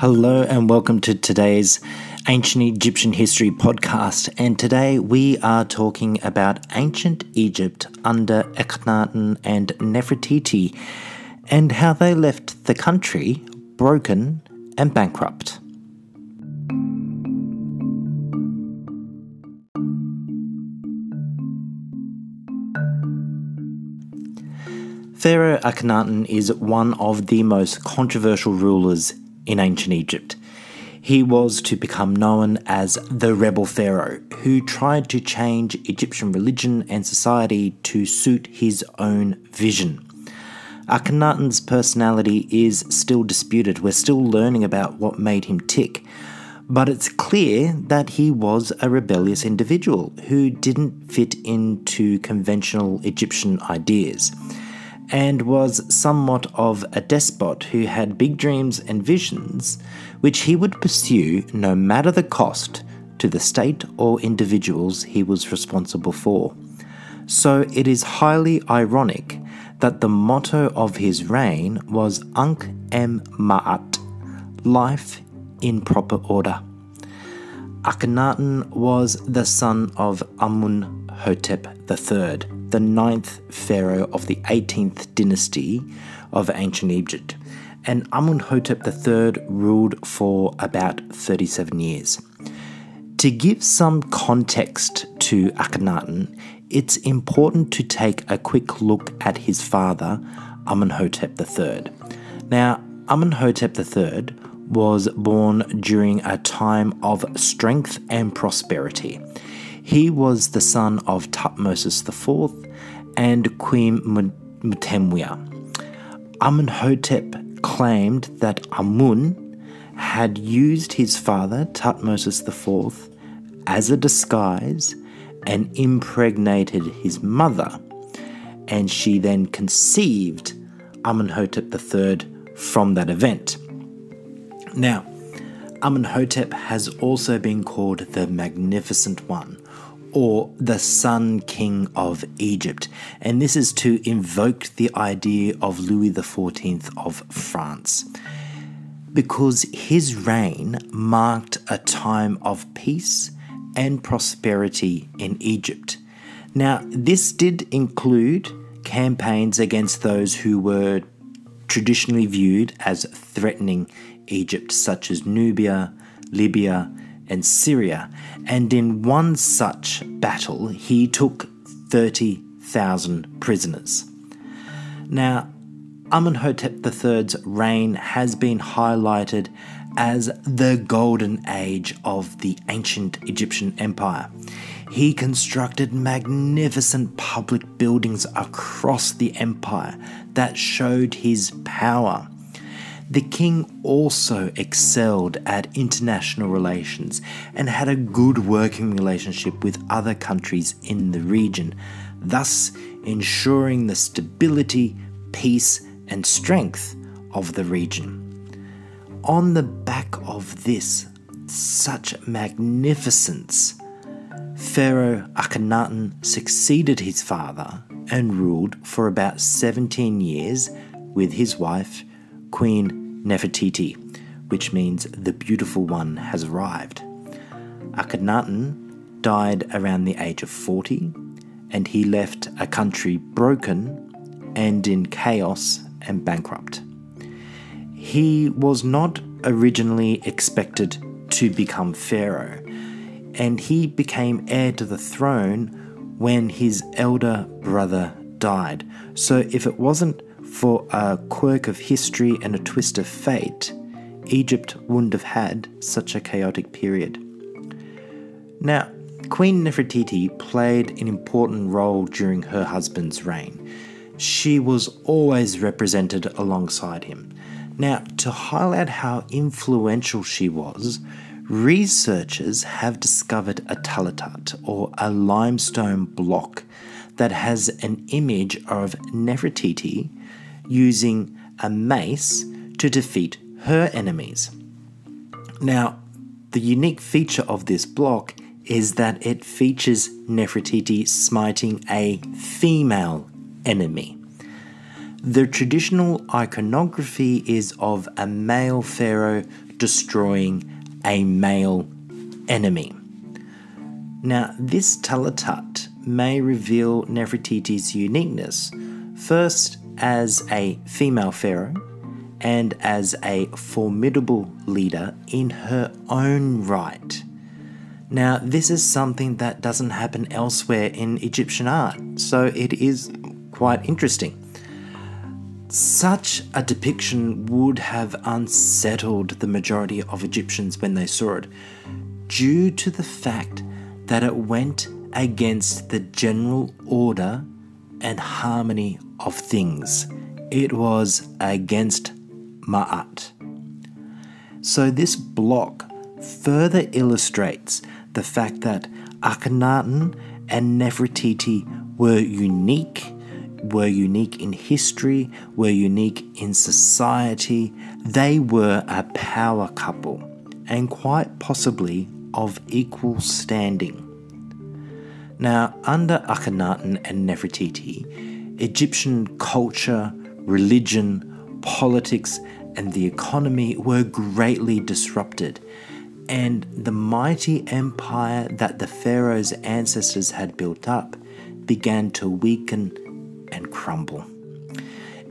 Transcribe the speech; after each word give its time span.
Hello, 0.00 0.44
and 0.44 0.70
welcome 0.70 1.00
to 1.00 1.14
today's 1.16 1.80
Ancient 2.28 2.62
Egyptian 2.62 3.12
History 3.12 3.50
podcast. 3.50 4.32
And 4.38 4.56
today 4.56 5.00
we 5.00 5.38
are 5.38 5.64
talking 5.64 6.20
about 6.22 6.64
ancient 6.76 7.24
Egypt 7.32 7.88
under 8.04 8.44
Akhenaten 8.54 9.38
and 9.42 9.68
Nefertiti 9.78 10.78
and 11.50 11.72
how 11.72 11.94
they 11.94 12.14
left 12.14 12.66
the 12.66 12.74
country 12.74 13.42
broken 13.76 14.40
and 14.78 14.94
bankrupt. 14.94 15.58
Pharaoh 25.18 25.58
Akhenaten 25.64 26.26
is 26.26 26.52
one 26.52 26.94
of 26.94 27.26
the 27.26 27.42
most 27.42 27.82
controversial 27.82 28.52
rulers 28.52 29.14
in 29.46 29.58
ancient 29.58 29.92
Egypt. 29.92 30.36
He 31.00 31.24
was 31.24 31.60
to 31.62 31.74
become 31.74 32.14
known 32.14 32.60
as 32.66 32.94
the 33.10 33.34
rebel 33.34 33.66
pharaoh, 33.66 34.20
who 34.42 34.60
tried 34.60 35.08
to 35.08 35.18
change 35.18 35.74
Egyptian 35.88 36.30
religion 36.30 36.84
and 36.88 37.04
society 37.04 37.72
to 37.82 38.06
suit 38.06 38.46
his 38.46 38.84
own 39.00 39.44
vision. 39.50 40.06
Akhenaten's 40.86 41.60
personality 41.60 42.46
is 42.48 42.84
still 42.88 43.24
disputed. 43.24 43.80
We're 43.80 43.90
still 43.90 44.24
learning 44.24 44.62
about 44.62 45.00
what 45.00 45.18
made 45.18 45.46
him 45.46 45.58
tick. 45.58 46.04
But 46.68 46.88
it's 46.88 47.08
clear 47.08 47.74
that 47.88 48.10
he 48.10 48.30
was 48.30 48.72
a 48.80 48.88
rebellious 48.88 49.44
individual 49.44 50.12
who 50.28 50.48
didn't 50.48 51.10
fit 51.10 51.34
into 51.44 52.20
conventional 52.20 53.00
Egyptian 53.02 53.60
ideas 53.62 54.30
and 55.10 55.42
was 55.42 55.82
somewhat 55.94 56.46
of 56.54 56.84
a 56.92 57.00
despot 57.00 57.64
who 57.64 57.86
had 57.86 58.18
big 58.18 58.36
dreams 58.36 58.78
and 58.80 59.02
visions 59.02 59.78
which 60.20 60.40
he 60.40 60.56
would 60.56 60.80
pursue 60.80 61.44
no 61.52 61.74
matter 61.74 62.10
the 62.10 62.22
cost 62.22 62.82
to 63.18 63.28
the 63.28 63.40
state 63.40 63.84
or 63.96 64.20
individuals 64.20 65.02
he 65.04 65.22
was 65.22 65.50
responsible 65.50 66.12
for. 66.12 66.54
So 67.26 67.66
it 67.72 67.86
is 67.88 68.02
highly 68.02 68.62
ironic 68.70 69.38
that 69.80 70.00
the 70.00 70.08
motto 70.08 70.70
of 70.74 70.96
his 70.96 71.24
reign 71.28 71.80
was 71.88 72.24
Ankh 72.36 72.68
em 72.92 73.20
Ma'at, 73.38 73.98
life 74.64 75.20
in 75.60 75.80
proper 75.80 76.16
order. 76.16 76.60
Akhenaten 77.82 78.68
was 78.70 79.16
the 79.26 79.44
son 79.44 79.92
of 79.96 80.22
Amenhotep 80.40 81.66
III 81.88 82.57
the 82.70 82.80
ninth 82.80 83.40
pharaoh 83.54 84.08
of 84.12 84.26
the 84.26 84.36
18th 84.36 85.14
dynasty 85.14 85.82
of 86.32 86.50
ancient 86.54 86.92
Egypt, 86.92 87.36
and 87.84 88.06
Amenhotep 88.12 88.86
III 88.86 89.42
ruled 89.48 90.06
for 90.06 90.54
about 90.58 91.00
37 91.10 91.80
years. 91.80 92.20
To 93.18 93.30
give 93.30 93.64
some 93.64 94.02
context 94.02 95.06
to 95.20 95.50
Akhenaten, 95.52 96.38
it's 96.70 96.98
important 96.98 97.72
to 97.72 97.82
take 97.82 98.30
a 98.30 98.38
quick 98.38 98.80
look 98.80 99.12
at 99.24 99.38
his 99.38 99.62
father, 99.62 100.20
Amenhotep 100.66 101.40
III. 101.40 101.90
Now, 102.50 102.82
Amenhotep 103.08 103.78
III 103.78 104.26
was 104.68 105.08
born 105.08 105.60
during 105.80 106.20
a 106.26 106.36
time 106.38 106.92
of 107.02 107.24
strength 107.36 107.98
and 108.10 108.34
prosperity. 108.34 109.18
He 109.88 110.10
was 110.10 110.48
the 110.48 110.60
son 110.60 110.98
of 111.06 111.30
Tuthmosis 111.30 112.06
IV 112.06 112.70
and 113.16 113.56
Queen 113.56 114.00
Mutemwia. 114.60 115.38
Amenhotep 116.42 117.34
claimed 117.62 118.24
that 118.34 118.66
Amun 118.72 119.58
had 119.96 120.36
used 120.36 120.92
his 120.92 121.16
father, 121.16 121.64
Tuthmosis 121.72 122.46
IV, 122.46 123.08
as 123.66 123.90
a 123.90 123.96
disguise 123.96 124.94
and 125.46 125.74
impregnated 125.74 126.84
his 127.02 127.22
mother, 127.22 127.80
and 128.68 128.90
she 128.90 129.18
then 129.18 129.46
conceived 129.46 130.52
Amenhotep 131.06 131.74
III 131.74 132.18
from 132.56 132.92
that 132.92 133.08
event. 133.08 133.56
Now, 134.74 135.06
Amenhotep 135.80 136.52
has 136.52 136.88
also 136.98 137.38
been 137.38 137.64
called 137.64 138.00
the 138.00 138.26
Magnificent 138.26 139.26
One 139.30 139.57
or 140.12 140.50
the 140.58 140.78
Sun 140.78 141.40
King 141.40 141.88
of 141.94 142.24
Egypt, 142.38 142.88
and 143.20 143.40
this 143.40 143.56
is 143.56 143.72
to 143.74 144.00
invoke 144.08 144.64
the 144.76 144.90
idea 144.94 145.54
of 145.60 145.80
Louis 145.80 146.10
XIV 146.10 146.90
of 146.96 147.22
France. 147.30 148.04
Because 149.12 149.62
his 149.72 150.14
reign 150.14 150.78
marked 150.90 151.58
a 151.68 151.78
time 151.78 152.38
of 152.42 152.72
peace 152.74 153.30
and 153.76 154.02
prosperity 154.02 155.08
in 155.18 155.36
Egypt. 155.40 155.98
Now, 156.54 156.82
this 156.84 157.32
did 157.32 157.72
include 157.72 158.50
campaigns 158.84 159.58
against 159.58 160.02
those 160.02 160.36
who 160.36 160.58
were 160.58 161.02
traditionally 161.68 162.26
viewed 162.26 162.72
as 162.80 163.04
threatening 163.12 163.88
Egypt, 164.26 164.72
such 164.72 165.10
as 165.10 165.26
Nubia, 165.26 165.92
Libya, 166.30 166.90
and 167.28 167.44
Syria, 167.44 168.10
and 168.46 168.72
in 168.72 169.02
one 169.02 169.36
such 169.36 170.02
battle 170.04 170.68
he 170.68 171.06
took 171.06 171.48
30,000 171.90 173.40
prisoners. 173.40 174.04
Now, 175.08 175.52
Amenhotep 176.10 176.84
III's 176.84 177.36
reign 177.44 177.94
has 177.94 178.34
been 178.34 178.58
highlighted 178.58 179.48
as 179.96 180.30
the 180.44 180.82
golden 180.86 181.42
age 181.48 181.94
of 182.04 182.38
the 182.38 182.56
ancient 182.68 183.18
Egyptian 183.28 183.74
empire. 183.78 184.30
He 184.90 185.12
constructed 185.12 185.92
magnificent 185.92 187.16
public 187.16 187.78
buildings 187.78 188.26
across 188.36 189.12
the 189.12 189.36
empire 189.36 189.98
that 190.32 190.56
showed 190.56 191.14
his 191.14 191.52
power 191.64 192.28
the 193.10 193.20
king 193.22 193.80
also 193.82 194.52
excelled 194.56 195.38
at 195.46 195.76
international 195.76 196.48
relations 196.48 197.22
and 197.54 197.68
had 197.68 197.88
a 197.88 197.96
good 197.96 198.46
working 198.46 198.94
relationship 198.94 199.64
with 199.64 199.82
other 199.88 200.14
countries 200.14 200.74
in 200.82 201.12
the 201.12 201.20
region, 201.20 201.74
thus 202.20 202.72
ensuring 203.04 203.86
the 203.86 203.94
stability, 203.94 204.96
peace, 205.32 205.80
and 206.08 206.24
strength 206.26 206.94
of 207.32 207.54
the 207.54 207.64
region. 207.64 208.24
On 209.24 209.54
the 209.54 209.62
back 209.62 210.14
of 210.26 210.64
this, 210.64 211.06
such 211.46 212.14
magnificence, 212.26 213.74
Pharaoh 214.56 215.28
Akhenaten 215.34 216.24
succeeded 216.24 217.00
his 217.00 217.22
father 217.22 217.82
and 218.10 218.34
ruled 218.34 218.76
for 218.86 219.06
about 219.06 219.40
17 219.40 220.20
years 220.20 220.70
with 221.14 221.32
his 221.32 221.56
wife 221.56 222.04
Queen 222.50 223.22
Nefertiti, 223.24 223.96
which 224.48 224.72
means 224.72 225.04
the 225.04 225.32
beautiful 225.32 225.84
one 225.84 226.16
has 226.16 226.44
arrived. 226.44 227.02
Akhenaten 227.92 229.20
died 229.22 229.66
around 229.74 230.04
the 230.04 230.16
age 230.16 230.42
of 230.42 230.50
40, 230.50 231.12
and 231.70 231.88
he 231.88 232.04
left 232.04 232.48
a 232.58 232.66
country 232.66 233.16
broken 233.16 234.52
and 234.56 234.86
in 234.86 235.06
chaos 235.06 235.80
and 236.02 236.24
bankrupt. 236.24 236.80
He 237.94 238.48
was 238.50 238.84
not 238.84 239.20
originally 239.44 240.22
expected 240.26 240.96
to 241.30 241.50
become 241.50 241.92
pharaoh, 241.92 242.62
and 243.34 243.60
he 243.60 243.86
became 243.86 244.46
heir 244.48 244.72
to 244.72 244.84
the 244.84 244.98
throne 244.98 245.68
when 246.18 246.48
his 246.48 246.82
elder 246.94 247.46
brother 247.60 248.14
died. 248.38 248.88
So, 249.14 249.38
if 249.50 249.66
it 249.66 249.78
wasn't 249.78 250.22
for 250.50 250.86
a 250.90 251.18
quirk 251.28 251.68
of 251.68 251.78
history 251.78 252.36
and 252.42 252.54
a 252.54 252.58
twist 252.58 252.98
of 252.98 253.06
fate, 253.06 253.72
Egypt 254.26 254.76
wouldn't 254.88 255.12
have 255.12 255.22
had 255.22 255.68
such 255.80 256.14
a 256.14 256.20
chaotic 256.20 256.72
period. 256.72 257.22
Now, 258.60 258.90
Queen 259.28 259.62
Nefertiti 259.62 260.36
played 260.38 261.00
an 261.00 261.06
important 261.06 261.70
role 261.70 262.06
during 262.06 262.42
her 262.42 262.64
husband's 262.64 263.24
reign. 263.24 263.70
She 264.16 264.58
was 264.58 264.88
always 265.04 265.60
represented 265.60 266.26
alongside 266.38 267.04
him. 267.04 267.34
Now, 267.76 267.98
to 268.16 268.30
highlight 268.30 268.88
how 268.88 269.26
influential 269.30 270.22
she 270.22 270.48
was, 270.48 270.98
researchers 271.48 272.64
have 272.64 272.98
discovered 272.98 273.60
a 273.68 273.76
talatat, 273.76 274.58
or 274.64 274.90
a 274.98 275.10
limestone 275.10 276.04
block, 276.06 276.64
that 277.16 277.32
has 277.32 277.68
an 277.82 278.04
image 278.08 278.56
of 278.66 278.92
Nefertiti 279.12 280.08
using 280.68 281.36
a 281.60 281.68
mace 281.68 282.44
to 282.78 282.88
defeat 282.88 283.38
her 283.62 283.90
enemies. 283.92 284.50
Now, 285.60 285.98
the 286.50 286.60
unique 286.60 287.00
feature 287.00 287.42
of 287.42 287.66
this 287.66 287.84
block 287.84 288.34
is 288.64 288.94
that 288.94 289.24
it 289.26 289.44
features 289.44 290.08
Nefertiti 290.28 291.08
smiting 291.08 291.82
a 291.90 292.18
female 292.36 293.28
enemy. 293.64 294.18
The 295.22 295.46
traditional 295.46 296.24
iconography 296.32 297.42
is 297.46 297.74
of 297.80 298.08
a 298.16 298.26
male 298.26 298.82
pharaoh 298.82 299.42
destroying 299.78 300.62
a 301.04 301.24
male 301.24 301.88
enemy. 302.48 302.94
Now, 304.22 304.54
this 304.58 304.96
Talatat 304.98 305.88
may 306.06 306.40
reveal 306.40 307.04
Nefertiti's 307.04 307.94
uniqueness, 307.94 308.70
first 309.16 309.78
as 309.98 310.46
a 310.50 310.78
female 310.86 311.32
pharaoh 311.32 311.74
and 312.40 312.74
as 312.80 313.14
a 313.22 313.46
formidable 313.46 314.50
leader 314.66 315.14
in 315.28 315.50
her 315.50 315.92
own 316.08 316.64
right. 316.64 317.22
Now, 318.10 318.38
this 318.42 318.70
is 318.70 318.82
something 318.82 319.36
that 319.36 319.60
doesn't 319.60 319.90
happen 319.90 320.32
elsewhere 320.32 320.90
in 320.94 321.18
Egyptian 321.18 321.68
art, 321.68 322.00
so 322.16 322.46
it 322.46 322.72
is 322.74 323.12
quite 323.50 323.84
interesting. 323.84 324.44
Such 325.68 326.42
a 326.54 326.62
depiction 326.62 327.44
would 327.46 327.78
have 327.78 328.16
unsettled 328.24 329.30
the 329.40 329.46
majority 329.46 330.02
of 330.02 330.24
Egyptians 330.24 330.80
when 330.80 330.94
they 330.94 331.06
saw 331.06 331.36
it, 331.36 331.48
due 332.28 332.70
to 332.70 332.90
the 332.90 333.02
fact 333.02 333.62
that 334.06 334.22
it 334.22 334.34
went 334.34 334.88
against 335.12 335.90
the 335.90 336.00
general 336.00 336.74
order 336.86 337.44
and 338.00 338.18
harmony 338.18 338.98
of 339.20 339.34
things. 339.34 340.06
It 340.50 340.72
was 340.72 341.28
against 341.40 342.12
Ma'at. 342.60 343.32
So, 344.60 344.90
this 344.90 345.16
block 345.16 345.90
further 346.22 346.88
illustrates 346.92 347.82
the 348.12 348.22
fact 348.22 348.62
that 348.62 348.88
Akhenaten 349.20 350.14
and 350.48 350.80
Nefertiti 350.80 351.66
were 351.96 352.18
unique, 352.18 353.12
were 353.62 353.86
unique 353.86 354.40
in 354.40 354.52
history, 354.52 355.30
were 355.56 355.70
unique 355.70 356.24
in 356.40 356.54
society. 356.54 357.72
They 358.04 358.38
were 358.38 358.84
a 358.88 359.02
power 359.14 359.68
couple 359.68 360.22
and 360.66 360.90
quite 360.90 361.38
possibly 361.38 362.08
of 362.34 362.60
equal 362.68 363.20
standing. 363.20 364.04
Now, 365.38 365.78
under 365.84 366.24
Akhenaten 366.28 367.00
and 367.04 367.28
Nefertiti, 367.28 368.37
Egyptian 368.58 369.38
culture, 369.38 370.12
religion, 370.38 371.60
politics, 371.62 372.38
and 372.76 372.92
the 372.92 373.06
economy 373.06 373.76
were 373.76 374.02
greatly 374.02 374.80
disrupted, 374.80 375.60
and 376.28 376.66
the 376.72 376.92
mighty 376.92 377.66
empire 377.68 378.48
that 378.48 378.78
the 378.78 378.86
pharaoh's 378.86 379.52
ancestors 379.52 380.30
had 380.30 380.56
built 380.56 380.88
up 380.88 381.16
began 381.64 382.10
to 382.10 382.28
weaken 382.28 383.46
and 383.52 383.70
crumble. 383.70 384.24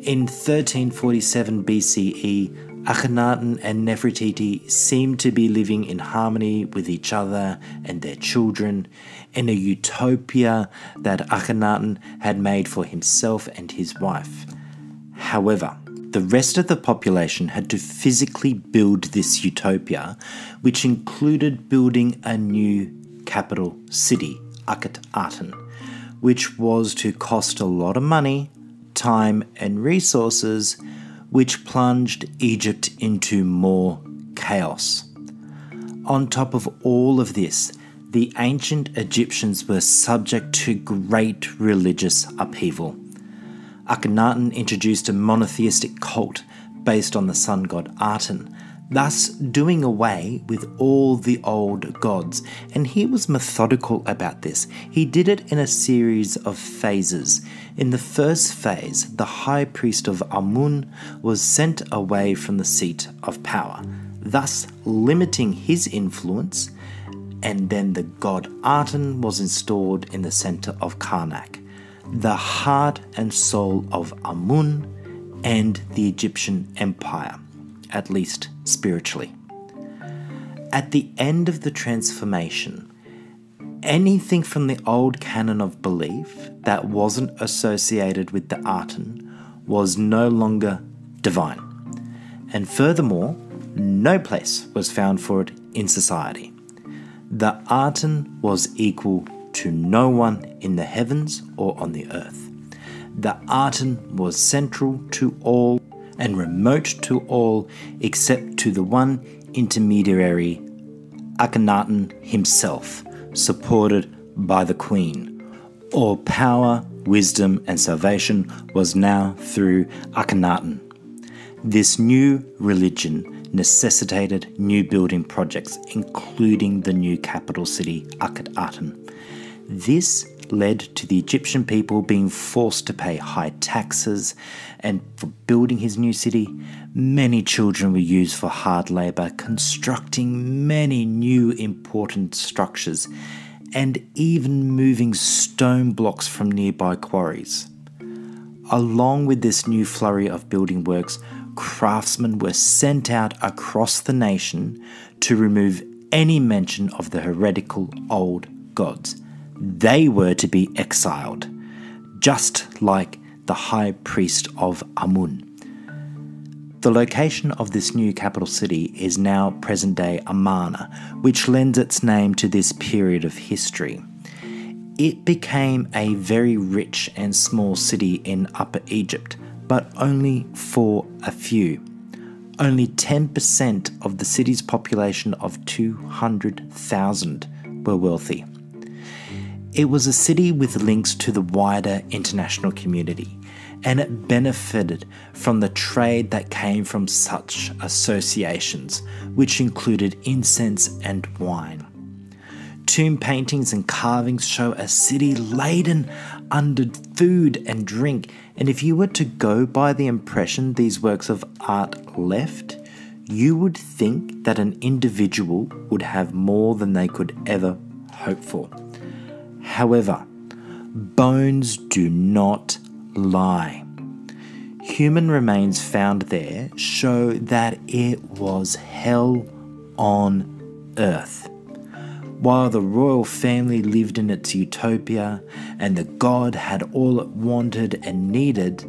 In 0.02 0.22
1347 0.22 1.64
BCE, 1.64 2.77
Akhenaten 2.88 3.60
and 3.62 3.86
Nefertiti 3.86 4.72
seem 4.72 5.18
to 5.18 5.30
be 5.30 5.50
living 5.50 5.84
in 5.84 6.00
harmony 6.00 6.64
with 6.64 6.88
each 6.88 7.12
other 7.12 7.60
and 7.84 8.02
their 8.02 8.16
children 8.16 8.88
in 9.34 9.50
a 9.50 9.54
utopia 9.54 10.70
that 10.96 11.28
Akhenaten 11.28 11.98
had 12.22 12.40
made 12.40 12.70
for 12.70 12.86
himself 12.86 13.50
and 13.56 13.74
his 13.74 14.00
wife. 14.00 14.46
However, 15.16 15.78
the 15.86 16.22
rest 16.22 16.58
of 16.58 16.68
the 16.68 16.78
population 16.78 17.50
had 17.50 17.70
to 17.72 17.78
physically 17.78 18.54
build 18.54 19.04
this 19.06 19.44
utopia, 19.44 20.18
which 20.62 20.86
included 20.86 21.68
building 21.68 22.22
a 22.24 22.38
new 22.38 22.90
capital 23.26 23.78
city, 23.90 24.40
Akhetaten, 24.66 25.54
which 26.22 26.58
was 26.58 26.96
to 26.96 27.12
cost 27.12 27.60
a 27.60 27.66
lot 27.66 27.98
of 27.98 28.04
money, 28.04 28.50
time, 28.94 29.44
and 29.58 29.84
resources 29.84 30.78
which 31.30 31.66
plunged 31.66 32.26
Egypt 32.40 32.90
into 33.00 33.44
more 33.44 34.02
chaos. 34.36 35.04
On 36.06 36.28
top 36.28 36.54
of 36.54 36.70
all 36.84 37.20
of 37.20 37.34
this, 37.34 37.74
the 38.12 38.32
ancient 38.38 38.98
Egyptians 38.98 39.68
were 39.68 39.82
subject 39.82 40.54
to 40.54 40.74
great 40.74 41.60
religious 41.60 42.26
upheaval. 42.40 42.96
Akhenaten 43.88 44.54
introduced 44.54 45.10
a 45.10 45.14
monotheistic 45.14 46.00
cult 46.00 46.44
based 46.84 47.16
on 47.16 47.28
the 47.28 47.36
sun 47.36 47.64
god 47.64 47.94
Aten, 48.02 48.56
thus 48.90 49.30
doing 49.30 49.84
away 49.84 50.42
with 50.48 50.70
all 50.78 51.18
the 51.18 51.40
old 51.44 52.00
gods. 52.00 52.42
And 52.74 52.88
he 52.88 53.06
was 53.06 53.30
methodical 53.30 54.04
about 54.06 54.42
this. 54.42 54.68
He 54.92 55.06
did 55.06 55.28
it 55.28 55.52
in 55.52 55.60
a 55.60 55.68
series 55.68 56.38
of 56.38 56.58
phases. 56.58 57.42
In 57.76 57.90
the 57.90 57.98
first 57.98 58.54
phase, 58.54 59.14
the 59.16 59.26
high 59.26 59.66
priest 59.66 60.08
of 60.08 60.24
Amun 60.32 60.92
was 61.22 61.42
sent 61.42 61.82
away 61.92 62.34
from 62.34 62.58
the 62.58 62.66
seat 62.66 63.08
of 63.24 63.44
power, 63.44 63.82
thus 64.22 64.68
limiting 64.86 65.54
his 65.54 65.88
influence. 65.88 66.72
And 67.44 67.70
then 67.70 67.94
the 67.94 68.04
god 68.04 68.48
Aten 68.66 69.22
was 69.22 69.40
installed 69.40 70.12
in 70.14 70.24
the 70.24 70.32
center 70.32 70.76
of 70.82 70.98
Karnak, 70.98 71.64
the 72.12 72.36
heart 72.36 73.00
and 73.16 73.34
soul 73.34 73.86
of 73.92 74.14
Amun 74.26 75.42
and 75.44 75.80
the 75.94 76.10
Egyptian 76.10 76.74
empire 76.78 77.38
at 77.92 78.10
least 78.10 78.50
spiritually. 78.64 79.34
At 80.72 80.92
the 80.92 81.10
end 81.18 81.50
of 81.50 81.62
the 81.62 81.72
transformation, 81.72 82.92
anything 83.84 84.44
from 84.44 84.68
the 84.68 84.80
old 84.86 85.20
canon 85.20 85.62
of 85.62 85.82
belief 85.82 86.50
that 86.62 86.86
wasn't 86.86 87.42
associated 87.42 88.32
with 88.32 88.50
the 88.50 88.60
Aten 88.60 89.24
was 89.66 89.98
no 89.98 90.28
longer 90.28 90.82
divine. 91.22 91.62
And 92.54 92.68
furthermore, 92.68 93.36
no 93.76 94.20
place 94.20 94.68
was 94.74 94.92
found 94.92 95.22
for 95.22 95.42
it 95.42 95.52
in 95.74 95.88
society. 95.88 96.54
The 97.30 97.62
Aten 97.70 98.40
was 98.42 98.70
equal 98.76 99.28
to 99.54 99.72
no 99.72 100.10
one 100.10 100.44
in 100.62 100.76
the 100.76 100.84
heavens 100.86 101.44
or 101.58 101.80
on 101.80 101.92
the 101.92 102.10
earth. 102.12 102.50
The 103.18 103.38
Aten 103.50 104.16
was 104.16 104.38
central 104.38 105.00
to 105.12 105.36
all 105.42 105.80
and 106.20 106.38
remote 106.38 106.96
to 107.04 107.20
all 107.28 107.68
except 108.02 108.58
to 108.58 108.72
the 108.72 108.84
one 108.84 109.24
intermediary, 109.54 110.62
Akhenaten 111.40 112.14
himself, 112.24 113.04
supported 113.34 114.14
by 114.36 114.64
the 114.64 114.74
queen. 114.74 115.34
All 115.94 116.18
power, 116.18 116.86
wisdom, 117.06 117.64
and 117.68 117.80
salvation 117.80 118.52
was 118.74 118.96
now 118.96 119.36
through 119.38 119.86
Akhenaten. 120.12 120.80
This 121.64 121.98
new 121.98 122.46
religion 122.60 123.48
necessitated 123.54 124.60
new 124.60 124.84
building 124.84 125.24
projects, 125.24 125.78
including 125.96 126.82
the 126.82 126.94
new 126.94 127.18
capital 127.18 127.66
city, 127.66 128.02
Akhetaten. 128.20 129.12
This 129.70 130.24
led 130.52 130.80
to 130.96 131.08
the 131.08 131.20
Egyptian 131.20 131.66
people 131.66 132.02
being 132.02 132.30
forced 132.30 132.88
to 132.88 132.94
pay 132.94 133.18
high 133.18 133.52
taxes, 133.60 134.36
and 134.80 135.02
for 135.16 135.28
building 135.48 135.78
his 135.78 135.98
new 135.98 136.14
city, 136.14 136.48
many 136.94 137.42
children 137.44 137.94
were 137.94 138.00
used 138.00 138.36
for 138.36 138.50
hard 138.50 138.90
labor, 138.90 139.30
constructing 139.38 140.68
many 140.68 141.06
new 141.06 141.52
important 141.52 142.36
structures, 142.36 143.08
and 143.74 144.06
even 144.16 144.72
moving 144.72 145.14
stone 145.14 145.92
blocks 145.92 146.28
from 146.28 146.52
nearby 146.52 146.96
quarries. 146.96 147.68
Along 148.72 149.26
with 149.26 149.42
this 149.42 149.68
new 149.68 149.86
flurry 149.86 150.28
of 150.28 150.50
building 150.50 150.84
works, 150.84 151.20
craftsmen 151.56 152.40
were 152.40 152.54
sent 152.54 153.10
out 153.10 153.34
across 153.42 154.02
the 154.02 154.14
nation 154.14 154.84
to 155.22 155.36
remove 155.36 155.84
any 156.12 156.40
mention 156.40 156.90
of 156.94 157.12
the 157.12 157.22
heretical 157.22 157.90
old 158.10 158.48
gods 158.74 159.22
they 159.60 160.08
were 160.08 160.34
to 160.36 160.48
be 160.48 160.70
exiled, 160.76 161.48
just 162.20 162.82
like 162.82 163.20
the 163.46 163.54
high 163.54 163.94
priest 164.04 164.48
of 164.58 164.84
Amun. 164.98 165.44
The 166.82 166.92
location 166.92 167.52
of 167.54 167.72
this 167.72 167.96
new 167.96 168.14
capital 168.14 168.48
city 168.48 168.94
is 168.96 169.18
now 169.18 169.52
present 169.62 169.96
day 169.96 170.22
Amarna, 170.28 170.90
which 171.22 171.48
lends 171.48 171.78
its 171.78 172.04
name 172.04 172.36
to 172.36 172.48
this 172.48 172.72
period 172.72 173.26
of 173.26 173.36
history. 173.36 174.04
It 174.98 175.26
became 175.26 175.88
a 175.94 176.14
very 176.16 176.56
rich 176.58 177.10
and 177.16 177.36
small 177.36 177.76
city 177.76 178.16
in 178.24 178.48
Upper 178.56 178.82
Egypt, 178.88 179.38
but 179.68 179.92
only 179.98 180.46
for 180.54 181.06
a 181.24 181.32
few. 181.32 181.84
Only 182.60 182.88
10% 182.88 184.06
of 184.06 184.18
the 184.18 184.26
city's 184.26 184.62
population 184.62 185.34
of 185.36 185.64
200,000 185.66 187.48
were 187.86 187.98
wealthy. 187.98 188.46
It 189.74 189.90
was 189.90 190.08
a 190.08 190.14
city 190.14 190.52
with 190.52 190.82
links 190.82 191.14
to 191.16 191.32
the 191.32 191.42
wider 191.42 192.02
international 192.10 192.72
community, 192.72 193.38
and 193.84 194.00
it 194.00 194.28
benefited 194.28 195.06
from 195.34 195.60
the 195.60 195.70
trade 195.70 196.32
that 196.32 196.50
came 196.50 196.84
from 196.84 197.08
such 197.08 197.72
associations, 197.82 199.04
which 199.36 199.62
included 199.62 200.18
incense 200.24 200.98
and 201.04 201.28
wine. 201.38 201.86
Tomb 202.88 203.18
paintings 203.18 203.74
and 203.74 203.88
carvings 203.88 204.48
show 204.48 204.72
a 204.74 204.88
city 204.88 205.36
laden 205.36 206.10
under 206.50 206.86
food 207.16 207.62
and 207.68 207.86
drink. 207.86 208.32
And 208.56 208.70
if 208.70 208.82
you 208.82 208.96
were 208.96 209.08
to 209.08 209.26
go 209.26 209.66
by 209.66 209.94
the 209.94 210.08
impression 210.08 210.74
these 210.74 211.02
works 211.02 211.30
of 211.30 211.46
art 211.60 212.18
left, 212.18 212.78
you 213.26 213.56
would 213.58 213.78
think 213.78 214.46
that 214.46 214.58
an 214.58 214.78
individual 214.82 215.66
would 215.90 216.02
have 216.02 216.34
more 216.34 216.76
than 216.76 216.94
they 216.94 217.10
could 217.10 217.38
ever 217.46 217.78
hope 218.12 218.44
for. 218.44 218.70
However, 219.78 220.26
bones 220.96 221.78
do 221.78 222.10
not 222.10 222.80
lie. 223.14 223.86
Human 224.82 225.30
remains 225.30 225.80
found 225.80 226.24
there 226.24 226.72
show 226.76 227.34
that 227.34 227.78
it 227.88 228.24
was 228.24 228.74
hell 228.74 229.46
on 229.96 230.96
earth. 230.98 231.48
While 232.40 232.72
the 232.72 232.82
royal 232.82 233.24
family 233.24 233.84
lived 233.84 234.18
in 234.18 234.32
its 234.32 234.56
utopia 234.56 235.44
and 235.78 235.96
the 235.96 236.06
god 236.06 236.56
had 236.56 236.82
all 236.92 237.22
it 237.22 237.28
wanted 237.28 238.00
and 238.02 238.32
needed, 238.32 238.80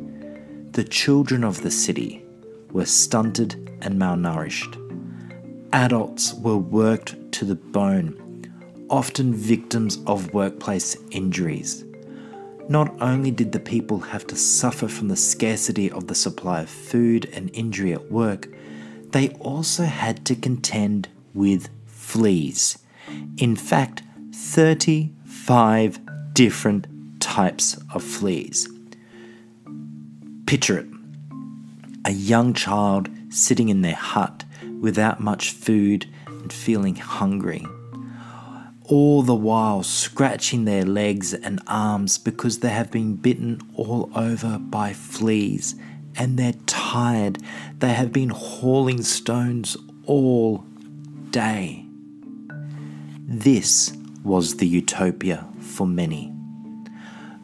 the 0.73 0.85
children 0.85 1.45
of 1.45 1.61
the 1.61 1.71
city 1.71 2.25
were 2.73 2.87
stunted 2.87 3.78
and 3.83 4.00
malnourished. 4.00 4.75
Adults 5.75 6.33
were 6.33 6.57
worked 6.57 7.30
to 7.33 7.45
the 7.45 7.57
bone, 7.57 8.27
often 8.90 9.35
victims 9.35 9.99
of 10.07 10.33
workplace 10.33 10.97
injuries. 11.11 11.85
Not 12.68 12.95
only 13.00 13.30
did 13.30 13.52
the 13.52 13.61
people 13.61 13.99
have 14.00 14.26
to 14.26 14.37
suffer 14.37 14.88
from 14.88 15.09
the 15.09 15.16
scarcity 15.16 15.90
of 15.90 16.07
the 16.07 16.14
supply 16.14 16.61
of 16.61 16.71
food 16.71 17.28
and 17.33 17.50
injury 17.54 17.92
at 17.92 18.11
work, 18.11 18.49
they 19.11 19.30
also 19.40 19.85
had 19.85 20.25
to 20.26 20.35
contend 20.35 21.09
with 21.33 21.71
fleas. 21.87 22.78
In 23.38 23.57
fact, 23.57 24.02
35 24.35 25.99
different 26.35 26.87
types 27.21 27.78
of 27.95 28.02
fleas. 28.02 28.68
Picture 30.47 30.78
it 30.78 30.87
a 32.04 32.12
young 32.12 32.54
child 32.54 33.09
sitting 33.28 33.68
in 33.68 33.83
their 33.83 33.95
hut 33.95 34.45
without 34.80 35.21
much 35.21 35.50
food 35.50 36.07
and 36.26 36.52
feeling 36.52 36.97
hungry. 36.97 37.66
All 38.88 39.23
the 39.23 39.35
while 39.35 39.83
scratching 39.83 40.64
their 40.64 40.85
legs 40.85 41.35
and 41.35 41.61
arms 41.66 42.16
because 42.16 42.61
they 42.61 42.71
have 42.71 42.90
been 42.90 43.16
bitten 43.16 43.61
all 43.75 44.11
over 44.14 44.59
by 44.59 44.95
fleas 44.95 45.75
and 46.16 46.38
they're 46.38 46.54
tired. 46.64 47.38
They 47.80 47.92
have 47.92 48.14
been 48.14 48.30
hauling 48.30 49.02
stones 49.02 49.76
all 50.07 50.64
day. 51.30 51.85
This 53.26 53.92
was 54.25 54.57
the 54.57 54.66
utopia 54.66 55.47
for 55.61 55.87
many. 55.87 56.33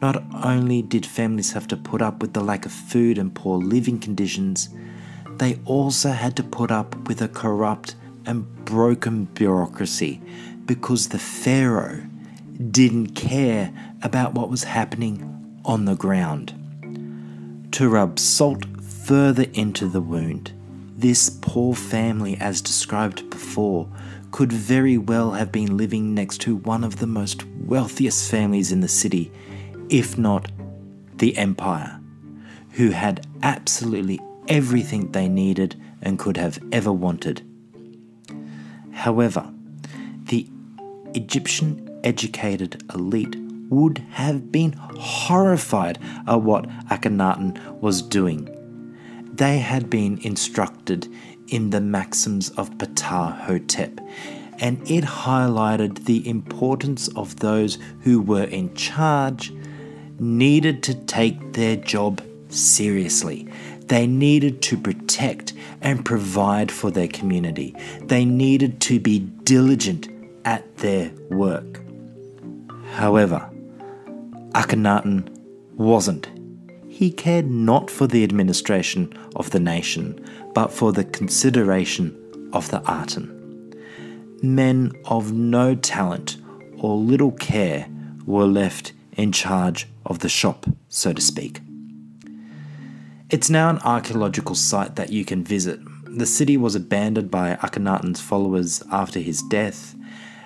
Not 0.01 0.23
only 0.43 0.81
did 0.81 1.05
families 1.05 1.53
have 1.53 1.67
to 1.67 1.77
put 1.77 2.01
up 2.01 2.21
with 2.21 2.33
the 2.33 2.43
lack 2.43 2.65
of 2.65 2.71
food 2.71 3.19
and 3.19 3.33
poor 3.35 3.59
living 3.59 3.99
conditions, 3.99 4.69
they 5.37 5.59
also 5.65 6.09
had 6.09 6.35
to 6.37 6.43
put 6.43 6.71
up 6.71 7.07
with 7.07 7.21
a 7.21 7.27
corrupt 7.27 7.95
and 8.25 8.65
broken 8.65 9.25
bureaucracy 9.25 10.19
because 10.65 11.09
the 11.09 11.19
Pharaoh 11.19 12.03
didn't 12.71 13.15
care 13.15 13.73
about 14.01 14.33
what 14.33 14.49
was 14.49 14.63
happening 14.63 15.61
on 15.65 15.85
the 15.85 15.95
ground. 15.95 16.53
To 17.73 17.89
rub 17.89 18.19
salt 18.19 18.65
further 18.81 19.45
into 19.53 19.87
the 19.87 20.01
wound, 20.01 20.53
this 20.97 21.29
poor 21.29 21.75
family, 21.75 22.37
as 22.37 22.61
described 22.61 23.29
before, 23.29 23.89
could 24.31 24.51
very 24.51 24.97
well 24.97 25.31
have 25.31 25.51
been 25.51 25.77
living 25.77 26.13
next 26.13 26.39
to 26.41 26.55
one 26.55 26.83
of 26.83 26.97
the 26.97 27.07
most 27.07 27.45
wealthiest 27.65 28.29
families 28.29 28.71
in 28.71 28.81
the 28.81 28.87
city, 28.87 29.31
if 29.89 30.17
not 30.17 30.51
the 31.17 31.37
empire, 31.37 31.99
who 32.71 32.89
had 32.91 33.25
absolutely 33.43 34.19
everything 34.47 35.11
they 35.11 35.27
needed 35.27 35.75
and 36.01 36.19
could 36.19 36.37
have 36.37 36.59
ever 36.71 36.91
wanted. 36.91 37.41
However, 38.91 39.53
Egyptian 41.15 41.99
educated 42.03 42.83
elite 42.93 43.35
would 43.69 43.99
have 44.11 44.51
been 44.51 44.73
horrified 44.73 45.97
at 46.27 46.41
what 46.41 46.69
Akhenaten 46.89 47.81
was 47.81 48.01
doing. 48.01 48.49
They 49.33 49.59
had 49.59 49.89
been 49.89 50.19
instructed 50.21 51.07
in 51.47 51.71
the 51.71 51.81
maxims 51.81 52.49
of 52.51 52.77
Ptahhotep, 52.77 53.99
and 54.59 54.79
it 54.89 55.03
highlighted 55.03 56.05
the 56.05 56.27
importance 56.27 57.07
of 57.09 57.37
those 57.37 57.77
who 58.01 58.21
were 58.21 58.43
in 58.43 58.73
charge 58.75 59.51
needed 60.19 60.83
to 60.83 60.93
take 60.93 61.53
their 61.53 61.75
job 61.75 62.21
seriously. 62.49 63.47
They 63.87 64.07
needed 64.07 64.61
to 64.63 64.77
protect 64.77 65.53
and 65.81 66.05
provide 66.05 66.71
for 66.71 66.89
their 66.89 67.07
community. 67.07 67.75
They 68.01 68.25
needed 68.25 68.79
to 68.81 68.99
be 68.99 69.19
diligent 69.19 70.07
at 70.45 70.77
their 70.77 71.11
work. 71.29 71.81
However, 72.93 73.49
Akhenaten 74.51 75.27
wasn't. 75.73 76.29
He 76.87 77.11
cared 77.11 77.51
not 77.51 77.91
for 77.91 78.07
the 78.07 78.23
administration 78.23 79.11
of 79.35 79.49
the 79.49 79.59
nation, 79.59 80.23
but 80.53 80.71
for 80.71 80.93
the 80.93 81.03
consideration 81.03 82.49
of 82.53 82.71
the 82.71 82.81
Aten. 82.87 83.33
Men 84.41 84.93
of 85.03 85.33
no 85.33 85.75
talent 85.75 86.37
or 86.77 86.95
little 86.95 87.31
care 87.31 87.89
were 88.25 88.45
left 88.45 88.93
in 89.17 89.31
charge 89.31 89.87
of 90.05 90.19
the 90.19 90.29
shop, 90.29 90.65
so 90.87 91.11
to 91.11 91.21
speak. 91.21 91.59
It's 93.29 93.49
now 93.49 93.69
an 93.69 93.79
archaeological 93.79 94.55
site 94.55 94.95
that 94.95 95.11
you 95.11 95.25
can 95.25 95.43
visit. 95.43 95.79
The 96.05 96.25
city 96.25 96.55
was 96.55 96.75
abandoned 96.75 97.31
by 97.31 97.55
Akhenaten's 97.55 98.21
followers 98.21 98.83
after 98.91 99.19
his 99.19 99.41
death 99.41 99.95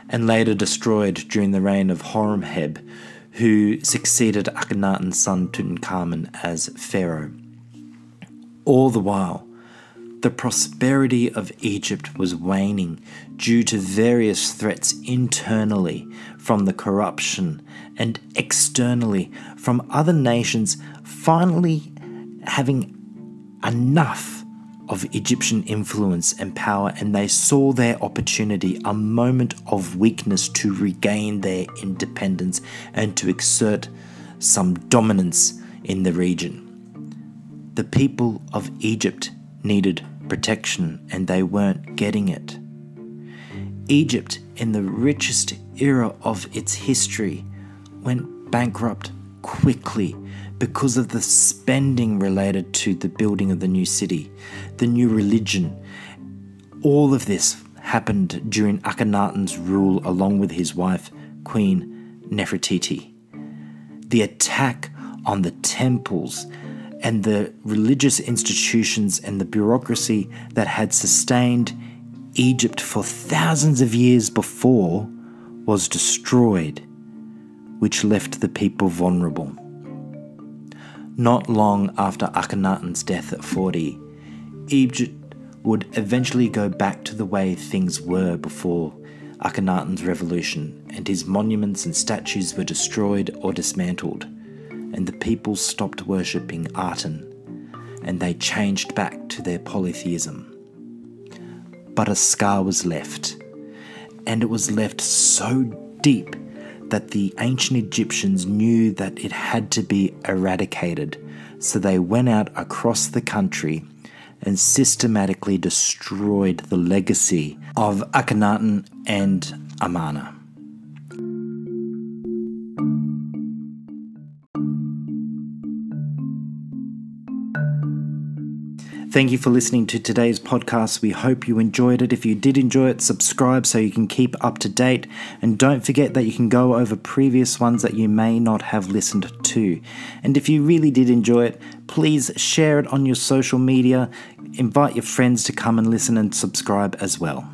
and 0.09 0.27
later 0.27 0.53
destroyed 0.53 1.15
during 1.29 1.51
the 1.51 1.61
reign 1.61 1.89
of 1.89 2.01
Horemheb, 2.01 2.85
who 3.33 3.79
succeeded 3.81 4.45
Akhenaten's 4.47 5.19
son 5.19 5.47
Tutankhamun 5.47 6.29
as 6.43 6.67
pharaoh. 6.75 7.31
All 8.65 8.89
the 8.89 8.99
while, 8.99 9.47
the 10.21 10.29
prosperity 10.29 11.31
of 11.31 11.51
Egypt 11.59 12.17
was 12.17 12.35
waning 12.35 12.99
due 13.37 13.63
to 13.63 13.77
various 13.77 14.51
threats 14.51 14.93
internally 15.05 16.05
from 16.37 16.65
the 16.65 16.73
corruption 16.73 17.61
and 17.95 18.19
externally 18.35 19.31
from 19.55 19.87
other 19.89 20.11
nations 20.11 20.75
finally 21.03 21.93
having 22.45 22.95
enough 23.63 24.38
of 24.89 25.05
Egyptian 25.15 25.63
influence 25.63 26.33
and 26.39 26.55
power, 26.55 26.91
and 26.97 27.13
they 27.15 27.27
saw 27.27 27.71
their 27.71 28.01
opportunity, 28.03 28.81
a 28.83 28.93
moment 28.93 29.53
of 29.67 29.95
weakness 29.95 30.49
to 30.49 30.73
regain 30.75 31.41
their 31.41 31.65
independence 31.81 32.61
and 32.93 33.15
to 33.15 33.29
exert 33.29 33.87
some 34.39 34.73
dominance 34.89 35.61
in 35.83 36.03
the 36.03 36.13
region. 36.13 36.65
The 37.75 37.83
people 37.83 38.41
of 38.51 38.71
Egypt 38.79 39.31
needed 39.63 40.05
protection, 40.27 41.07
and 41.11 41.27
they 41.27 41.43
weren't 41.43 41.95
getting 41.95 42.27
it. 42.27 42.57
Egypt, 43.87 44.39
in 44.57 44.71
the 44.71 44.83
richest 44.83 45.53
era 45.77 46.13
of 46.21 46.47
its 46.55 46.73
history, 46.73 47.45
went 48.01 48.51
bankrupt 48.51 49.11
quickly 49.41 50.15
because 50.59 50.97
of 50.97 51.09
the 51.09 51.21
spending 51.21 52.19
related 52.19 52.73
to 52.73 52.93
the 52.93 53.07
building 53.07 53.51
of 53.51 53.59
the 53.61 53.67
new 53.67 53.85
city, 53.85 54.31
the 54.79 54.87
new 54.87 55.09
religion. 55.09 55.77
All 56.81 57.13
of 57.13 57.25
this 57.25 57.61
happened 57.81 58.49
during 58.49 58.79
Akhenaten's 58.79 59.57
rule 59.57 60.01
along 60.07 60.39
with 60.39 60.51
his 60.51 60.73
wife, 60.73 61.11
Queen 61.43 62.21
Nefertiti. 62.29 63.13
The 64.09 64.21
attack 64.21 64.91
on 65.25 65.43
the 65.43 65.51
temples 65.51 66.47
and 67.01 67.23
the 67.23 67.53
religious 67.63 68.19
institutions 68.19 69.19
and 69.19 69.39
the 69.39 69.45
bureaucracy 69.45 70.29
that 70.53 70.67
had 70.67 70.93
sustained 70.93 71.77
Egypt 72.35 72.81
for 72.81 73.03
thousands 73.03 73.81
of 73.81 73.93
years 73.93 74.29
before 74.29 75.09
was 75.65 75.87
destroyed, 75.87 76.81
which 77.79 78.03
left 78.03 78.41
the 78.41 78.49
people 78.49 78.87
vulnerable. 78.87 79.55
Not 81.15 81.49
long 81.49 81.93
after 81.97 82.27
Akhenaten's 82.27 83.03
death 83.03 83.33
at 83.33 83.43
40, 83.43 83.99
Egypt 84.71 85.35
would 85.63 85.87
eventually 85.97 86.47
go 86.47 86.69
back 86.69 87.03
to 87.03 87.15
the 87.15 87.25
way 87.25 87.55
things 87.55 88.01
were 88.01 88.37
before 88.37 88.93
Akhenaten's 89.41 90.03
revolution, 90.03 90.85
and 90.89 91.07
his 91.07 91.25
monuments 91.25 91.85
and 91.85 91.95
statues 91.95 92.55
were 92.55 92.63
destroyed 92.63 93.35
or 93.41 93.53
dismantled, 93.53 94.25
and 94.69 95.07
the 95.07 95.13
people 95.13 95.55
stopped 95.55 96.07
worshipping 96.07 96.67
Aten, 96.77 97.25
and 98.03 98.19
they 98.19 98.33
changed 98.33 98.95
back 98.95 99.29
to 99.29 99.41
their 99.41 99.59
polytheism. 99.59 100.55
But 101.95 102.09
a 102.09 102.15
scar 102.15 102.63
was 102.63 102.85
left, 102.85 103.37
and 104.25 104.43
it 104.43 104.49
was 104.49 104.71
left 104.71 105.01
so 105.01 105.63
deep 106.01 106.35
that 106.89 107.11
the 107.11 107.33
ancient 107.39 107.79
Egyptians 107.79 108.45
knew 108.45 108.91
that 108.93 109.19
it 109.19 109.31
had 109.31 109.71
to 109.71 109.83
be 109.83 110.13
eradicated. 110.27 111.17
So 111.59 111.77
they 111.79 111.99
went 111.99 112.29
out 112.29 112.49
across 112.57 113.07
the 113.07 113.21
country 113.21 113.85
and 114.41 114.57
systematically 114.59 115.57
destroyed 115.57 116.59
the 116.69 116.77
legacy 116.77 117.57
of 117.75 117.99
Akhenaten 118.11 118.85
and 119.05 119.71
Amarna. 119.81 120.38
Thank 129.11 129.31
you 129.31 129.39
for 129.39 129.49
listening 129.49 129.87
to 129.87 129.97
today's 129.97 130.39
podcast. 130.39 131.01
We 131.01 131.09
hope 131.09 131.47
you 131.47 131.57
enjoyed 131.57 132.03
it. 132.03 132.13
If 132.13 132.27
you 132.27 132.35
did 132.35 132.59
enjoy 132.59 132.89
it, 132.89 133.01
subscribe 133.01 133.65
so 133.65 133.79
you 133.79 133.89
can 133.89 134.07
keep 134.07 134.35
up 134.39 134.59
to 134.59 134.69
date. 134.69 135.07
And 135.41 135.57
don't 135.57 135.83
forget 135.83 136.13
that 136.13 136.25
you 136.25 136.31
can 136.31 136.47
go 136.47 136.75
over 136.75 136.95
previous 136.95 137.59
ones 137.59 137.81
that 137.81 137.95
you 137.95 138.07
may 138.07 138.39
not 138.39 138.61
have 138.61 138.89
listened 138.89 139.31
to. 139.45 139.81
And 140.21 140.37
if 140.37 140.47
you 140.47 140.61
really 140.61 140.91
did 140.91 141.09
enjoy 141.09 141.45
it, 141.45 141.61
please 141.87 142.29
share 142.35 142.77
it 142.77 142.85
on 142.93 143.07
your 143.07 143.15
social 143.15 143.57
media. 143.57 144.11
Invite 144.59 144.95
your 144.95 145.01
friends 145.01 145.43
to 145.45 145.53
come 145.53 145.79
and 145.79 145.89
listen 145.89 146.15
and 146.15 146.35
subscribe 146.35 146.95
as 146.99 147.19
well. 147.19 147.49